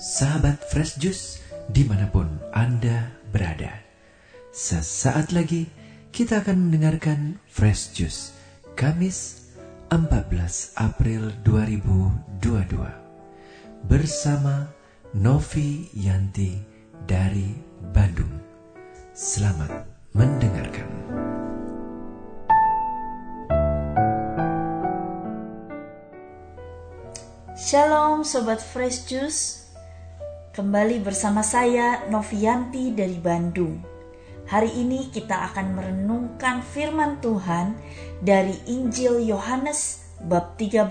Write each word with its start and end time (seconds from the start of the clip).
sahabat 0.00 0.64
Fresh 0.72 0.96
Juice 0.96 1.44
di 1.68 1.84
mana 1.84 2.08
pun 2.08 2.24
Anda 2.56 3.12
berada. 3.28 3.84
Sesaat 4.48 5.28
lagi 5.36 5.68
kita 6.08 6.40
akan 6.40 6.56
mendengarkan 6.56 7.36
Fresh 7.44 7.92
Juice 7.92 8.32
Kamis 8.80 9.52
14 9.92 10.80
April 10.80 11.36
2022 11.44 12.80
bersama 13.84 14.72
Novi 15.12 15.92
Yanti 15.92 16.56
dari 17.04 17.52
Bandung. 17.92 18.40
Selamat 19.12 19.84
mendengarkan. 20.16 20.88
Shalom 27.60 28.24
Sobat 28.24 28.64
Fresh 28.64 29.04
Juice 29.04 29.59
Kembali 30.50 30.98
bersama 30.98 31.46
saya 31.46 32.10
Novianti 32.10 32.90
dari 32.90 33.14
Bandung. 33.22 33.78
Hari 34.50 34.82
ini 34.82 35.06
kita 35.14 35.46
akan 35.46 35.78
merenungkan 35.78 36.66
firman 36.66 37.22
Tuhan 37.22 37.78
dari 38.18 38.58
Injil 38.66 39.22
Yohanes 39.22 40.02
bab 40.26 40.58
13 40.58 40.90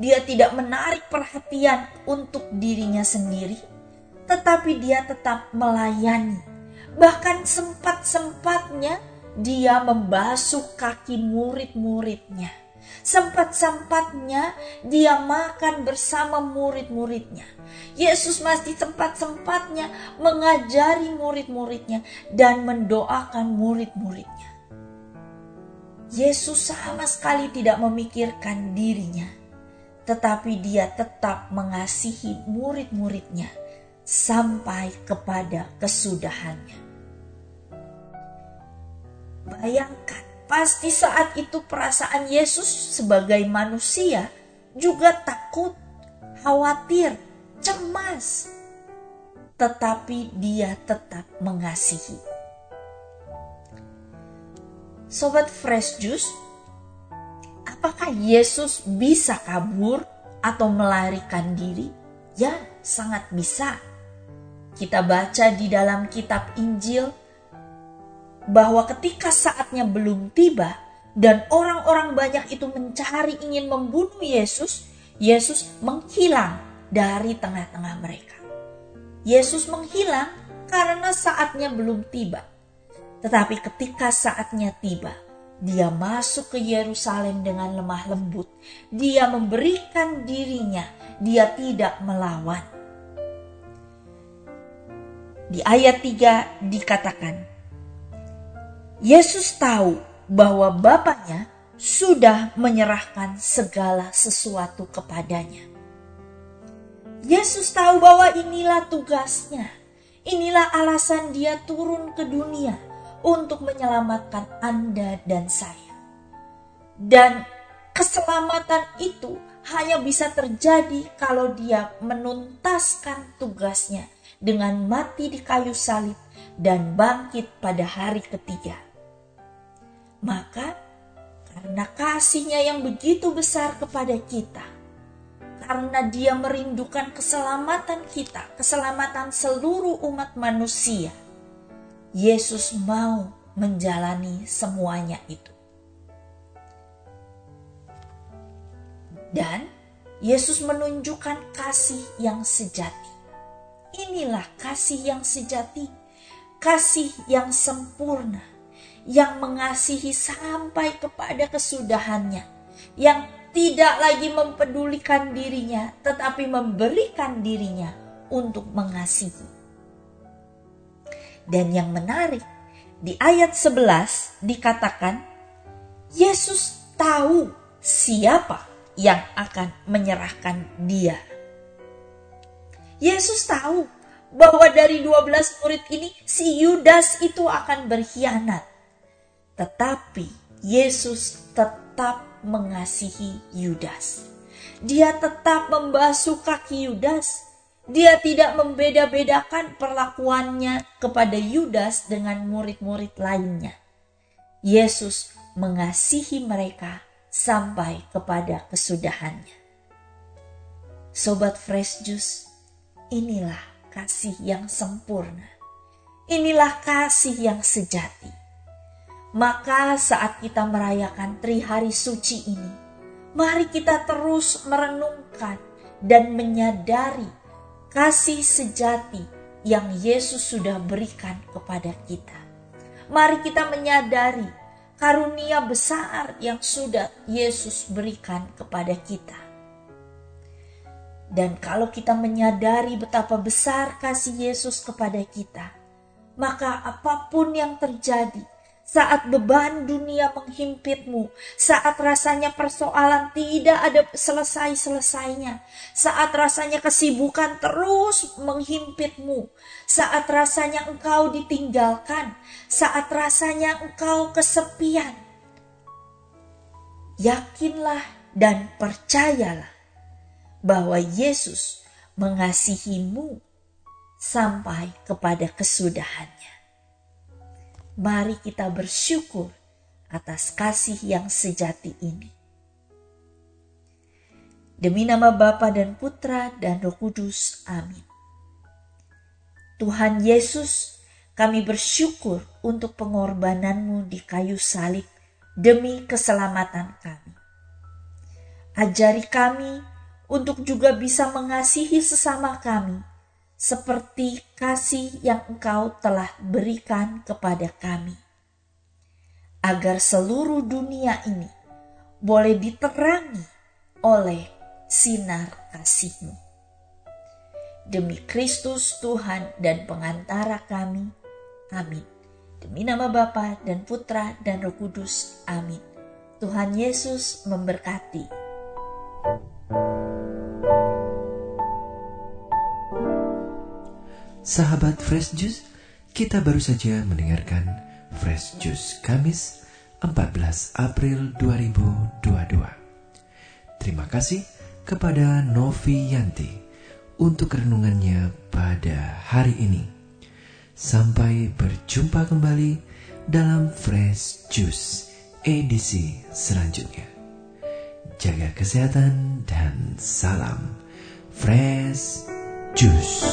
Dia 0.01 0.25
tidak 0.25 0.57
menarik 0.57 1.11
perhatian 1.13 1.85
untuk 2.09 2.49
dirinya 2.55 3.03
sendiri, 3.03 3.59
tetapi 4.31 4.79
dia 4.79 5.05
tetap 5.05 5.51
melayani. 5.53 6.39
Bahkan 6.95 7.43
sempat-sempatnya 7.45 9.03
dia 9.37 9.83
membasuh 9.83 10.79
kaki 10.79 11.19
murid-muridnya 11.19 12.68
Sempat-sempatnya 13.03 14.53
dia 14.85 15.21
makan 15.23 15.89
bersama 15.89 16.39
murid-muridnya. 16.45 17.47
Yesus 17.97 18.41
masih 18.45 18.77
sempat-sempatnya 18.77 19.91
mengajari 20.21 21.13
murid-muridnya 21.15 22.05
dan 22.33 22.65
mendoakan 22.65 23.57
murid-muridnya. 23.57 24.49
Yesus 26.09 26.73
sama 26.73 27.05
sekali 27.05 27.53
tidak 27.53 27.77
memikirkan 27.85 28.73
dirinya, 28.73 29.29
tetapi 30.09 30.57
dia 30.65 30.89
tetap 30.89 31.53
mengasihi 31.53 32.49
murid-muridnya 32.49 33.53
sampai 34.09 34.89
kepada 35.05 35.69
kesudahannya. 35.77 36.81
Bayangkan 39.49 40.25
Pasti 40.49 40.89
saat 40.89 41.37
itu 41.37 41.61
perasaan 41.61 42.33
Yesus 42.33 42.65
sebagai 42.97 43.45
manusia 43.45 44.33
juga 44.73 45.13
takut, 45.21 45.77
khawatir, 46.41 47.21
cemas. 47.61 48.49
Tetapi 49.61 50.33
dia 50.41 50.73
tetap 50.89 51.29
mengasihi. 51.45 52.17
Sobat 55.13 55.53
Fresh 55.53 56.01
Juice, 56.01 56.33
apakah 57.69 58.09
Yesus 58.09 58.89
bisa 58.89 59.37
kabur 59.45 60.01
atau 60.41 60.73
melarikan 60.73 61.53
diri? 61.53 61.93
Ya, 62.41 62.57
sangat 62.81 63.29
bisa. 63.37 63.77
Kita 64.79 65.05
baca 65.05 65.53
di 65.53 65.69
dalam 65.69 66.09
kitab 66.09 66.57
Injil 66.57 67.28
bahwa 68.49 68.89
ketika 68.89 69.29
saatnya 69.29 69.85
belum 69.85 70.33
tiba 70.33 70.73
dan 71.13 71.45
orang-orang 71.53 72.17
banyak 72.17 72.45
itu 72.49 72.65
mencari 72.73 73.37
ingin 73.45 73.69
membunuh 73.69 74.19
Yesus, 74.25 74.89
Yesus 75.21 75.69
menghilang 75.85 76.57
dari 76.89 77.37
tengah-tengah 77.37 77.95
mereka. 78.01 78.39
Yesus 79.29 79.69
menghilang 79.69 80.33
karena 80.65 81.13
saatnya 81.13 81.69
belum 81.69 82.09
tiba. 82.09 82.41
Tetapi 83.21 83.61
ketika 83.61 84.09
saatnya 84.15 84.73
tiba, 84.79 85.13
dia 85.59 85.91
masuk 85.91 86.55
ke 86.55 86.59
Yerusalem 86.63 87.43
dengan 87.43 87.75
lemah 87.75 88.15
lembut. 88.15 88.47
Dia 88.95 89.27
memberikan 89.27 90.23
dirinya, 90.23 90.87
dia 91.19 91.51
tidak 91.53 91.99
melawan. 92.07 92.63
Di 95.51 95.59
ayat 95.67 95.99
3 96.05 96.63
dikatakan, 96.71 97.58
Yesus 98.99 99.55
tahu 99.55 100.03
bahwa 100.27 100.75
Bapaknya 100.75 101.47
sudah 101.79 102.51
menyerahkan 102.59 103.39
segala 103.39 104.11
sesuatu 104.11 104.91
kepadanya. 104.91 105.63
Yesus 107.23 107.71
tahu 107.71 108.03
bahwa 108.03 108.35
inilah 108.35 108.91
tugasnya. 108.91 109.71
Inilah 110.27 110.75
alasan 110.75 111.31
dia 111.31 111.63
turun 111.63 112.11
ke 112.19 112.27
dunia 112.27 112.75
untuk 113.23 113.63
menyelamatkan 113.63 114.59
Anda 114.59 115.23
dan 115.23 115.47
saya. 115.47 115.95
Dan 116.99 117.47
keselamatan 117.95 118.83
itu 118.99 119.39
hanya 119.71 120.03
bisa 120.03 120.35
terjadi 120.35 121.07
kalau 121.15 121.55
dia 121.55 121.95
menuntaskan 122.03 123.39
tugasnya 123.39 124.11
dengan 124.43 124.91
mati 124.91 125.31
di 125.31 125.39
kayu 125.39 125.71
salib 125.71 126.19
dan 126.59 126.99
bangkit 126.99 127.63
pada 127.63 127.87
hari 127.87 128.23
ketiga. 128.27 128.88
Maka 130.19 130.75
karena 131.55 131.87
kasihnya 131.95 132.59
yang 132.63 132.83
begitu 132.83 133.31
besar 133.31 133.79
kepada 133.79 134.15
kita, 134.27 134.67
karena 135.63 136.07
dia 136.11 136.35
merindukan 136.35 137.15
keselamatan 137.15 138.07
kita, 138.11 138.47
keselamatan 138.59 139.31
seluruh 139.31 140.03
umat 140.07 140.35
manusia, 140.35 141.15
Yesus 142.15 142.75
mau 142.83 143.31
menjalani 143.55 144.47
semuanya 144.47 145.19
itu. 145.31 145.51
Dan 149.35 149.71
Yesus 150.19 150.65
menunjukkan 150.65 151.55
kasih 151.55 152.03
yang 152.19 152.43
sejati. 152.43 153.13
Inilah 153.99 154.47
kasih 154.59 154.99
yang 154.99 155.23
sejati, 155.23 155.87
kasih 156.59 157.11
yang 157.31 157.55
sempurna 157.55 158.58
yang 159.09 159.41
mengasihi 159.41 160.13
sampai 160.13 161.01
kepada 161.01 161.49
kesudahannya, 161.49 162.45
yang 163.01 163.25
tidak 163.57 163.97
lagi 163.97 164.29
mempedulikan 164.29 165.33
dirinya, 165.33 165.97
tetapi 166.05 166.45
memberikan 166.45 167.41
dirinya 167.41 167.89
untuk 168.29 168.69
mengasihi. 168.69 169.49
Dan 171.49 171.73
yang 171.73 171.89
menarik, 171.89 172.45
di 173.01 173.17
ayat 173.17 173.57
11 173.57 174.45
dikatakan, 174.45 175.25
Yesus 176.13 176.93
tahu 177.01 177.49
siapa 177.81 178.69
yang 179.01 179.25
akan 179.33 179.73
menyerahkan 179.89 180.69
dia. 180.85 181.17
Yesus 183.01 183.49
tahu 183.49 183.89
bahwa 184.37 184.69
dari 184.69 185.01
12 185.01 185.65
murid 185.65 185.83
ini 185.89 186.13
si 186.29 186.61
Yudas 186.61 187.25
itu 187.25 187.49
akan 187.49 187.89
berkhianat. 187.89 188.78
Tetapi 189.59 190.31
Yesus 190.63 191.51
tetap 191.53 192.23
mengasihi 192.47 193.43
Yudas. 193.51 194.31
Dia 194.79 195.19
tetap 195.19 195.67
membasuh 195.75 196.39
kaki 196.47 196.87
Yudas. 196.87 197.51
Dia 197.89 198.21
tidak 198.23 198.55
membeda-bedakan 198.55 199.75
perlakuannya 199.81 200.87
kepada 201.03 201.35
Yudas 201.35 202.07
dengan 202.07 202.47
murid-murid 202.47 203.19
lainnya. 203.19 203.75
Yesus 204.63 205.35
mengasihi 205.59 206.45
mereka 206.47 207.03
sampai 207.33 208.05
kepada 208.15 208.63
kesudahannya. 208.71 209.59
Sobat 211.11 211.59
Fresh 211.59 212.07
Juice, 212.07 212.47
inilah 213.11 213.59
kasih 213.91 214.39
yang 214.39 214.71
sempurna. 214.71 215.51
Inilah 216.31 216.79
kasih 216.85 217.35
yang 217.35 217.61
sejati. 217.65 218.38
Maka 219.37 220.01
saat 220.01 220.41
kita 220.41 220.65
merayakan 220.65 221.37
Tri 221.45 221.61
Hari 221.61 221.93
Suci 221.93 222.49
ini, 222.49 222.73
mari 223.37 223.69
kita 223.69 224.09
terus 224.09 224.65
merenungkan 224.65 225.61
dan 226.01 226.33
menyadari 226.33 227.29
kasih 227.93 228.41
sejati 228.41 229.21
yang 229.69 229.93
Yesus 230.01 230.49
sudah 230.49 230.81
berikan 230.81 231.37
kepada 231.53 231.93
kita. 232.09 232.41
Mari 233.13 233.45
kita 233.45 233.69
menyadari 233.69 234.49
karunia 234.97 235.61
besar 235.61 236.41
yang 236.41 236.65
sudah 236.65 237.13
Yesus 237.29 237.93
berikan 237.93 238.49
kepada 238.57 238.97
kita. 238.97 239.37
Dan 241.29 241.61
kalau 241.61 241.93
kita 241.93 242.17
menyadari 242.17 242.97
betapa 242.97 243.37
besar 243.37 244.01
kasih 244.01 244.49
Yesus 244.49 244.81
kepada 244.81 245.21
kita, 245.29 245.77
maka 246.41 246.81
apa 246.81 247.29
pun 247.29 247.53
yang 247.53 247.77
terjadi, 247.77 248.41
saat 248.89 249.29
beban 249.29 249.85
dunia 249.85 250.33
menghimpitmu, 250.33 251.29
saat 251.61 252.01
rasanya 252.01 252.57
persoalan 252.57 253.29
tidak 253.37 253.77
ada 253.85 254.09
selesai-selesainya, 254.17 255.61
saat 255.93 256.33
rasanya 256.33 256.81
kesibukan 256.81 257.61
terus 257.61 258.33
menghimpitmu, 258.41 259.53
saat 259.85 260.25
rasanya 260.25 260.89
engkau 260.89 261.29
ditinggalkan, 261.29 262.33
saat 262.65 263.13
rasanya 263.13 263.77
engkau 263.85 264.33
kesepian. 264.33 265.13
Yakinlah 267.21 268.01
dan 268.33 268.73
percayalah 268.81 269.69
bahwa 270.65 270.97
Yesus 270.97 271.85
mengasihimu 272.17 273.37
sampai 274.17 274.91
kepada 275.05 275.47
kesudahannya 275.53 276.58
mari 277.99 278.39
kita 278.39 278.71
bersyukur 278.71 279.51
atas 280.07 280.55
kasih 280.55 281.03
yang 281.03 281.27
sejati 281.27 281.99
ini. 281.99 282.31
Demi 284.79 285.03
nama 285.03 285.35
Bapa 285.35 285.75
dan 285.75 285.99
Putra 285.99 286.55
dan 286.63 286.79
Roh 286.79 286.95
Kudus. 286.95 287.67
Amin. 287.67 288.07
Tuhan 289.83 290.23
Yesus, 290.23 291.03
kami 291.35 291.67
bersyukur 291.67 292.39
untuk 292.63 292.95
pengorbananmu 292.95 294.07
di 294.07 294.23
kayu 294.23 294.55
salib 294.55 295.07
demi 295.59 296.07
keselamatan 296.07 296.95
kami. 297.03 297.35
Ajari 298.79 299.27
kami 299.27 299.83
untuk 300.31 300.63
juga 300.63 300.95
bisa 300.95 301.35
mengasihi 301.35 301.99
sesama 301.99 302.63
kami 302.63 303.03
seperti 303.59 304.39
kasih 304.55 305.19
yang 305.19 305.43
Engkau 305.51 305.99
telah 305.99 306.31
berikan 306.39 307.27
kepada 307.27 307.75
kami, 307.75 308.15
agar 309.67 309.99
seluruh 309.99 310.63
dunia 310.63 311.27
ini 311.27 311.51
boleh 312.23 312.55
diterangi 312.55 313.43
oleh 314.07 314.47
sinar 314.87 315.75
kasih-Mu. 315.75 316.35
Demi 317.83 318.23
Kristus 318.31 319.03
Tuhan 319.03 319.59
dan 319.59 319.91
pengantara 319.91 320.63
kami, 320.63 321.11
amin. 321.75 322.07
Demi 322.63 322.87
nama 322.87 323.11
Bapa 323.11 323.59
dan 323.67 323.83
Putra 323.83 324.39
dan 324.47 324.63
Roh 324.63 324.79
Kudus, 324.79 325.43
amin. 325.51 325.83
Tuhan 326.39 326.79
Yesus 326.79 327.43
memberkati. 327.51 328.38
Sahabat 334.49 334.97
Fresh 334.97 335.37
Juice, 335.37 335.61
kita 336.17 336.41
baru 336.41 336.57
saja 336.57 337.05
mendengarkan 337.05 337.69
Fresh 338.17 338.57
Juice 338.57 338.97
Kamis 339.05 339.69
14 340.01 340.73
April 340.73 341.37
2022. 341.37 342.57
Terima 343.77 344.09
kasih 344.09 344.41
kepada 344.89 345.45
Novi 345.45 346.17
Yanti 346.17 346.49
untuk 347.21 347.61
renungannya 347.61 348.33
pada 348.49 349.21
hari 349.29 349.53
ini. 349.61 349.85
Sampai 350.73 351.53
berjumpa 351.53 352.25
kembali 352.33 352.81
dalam 353.29 353.69
Fresh 353.69 354.49
Juice 354.49 355.13
edisi 355.45 356.25
selanjutnya. 356.33 357.05
Jaga 358.17 358.57
kesehatan 358.57 359.45
dan 359.45 360.01
salam 360.01 360.73
Fresh 361.37 362.25
Juice. 362.73 363.28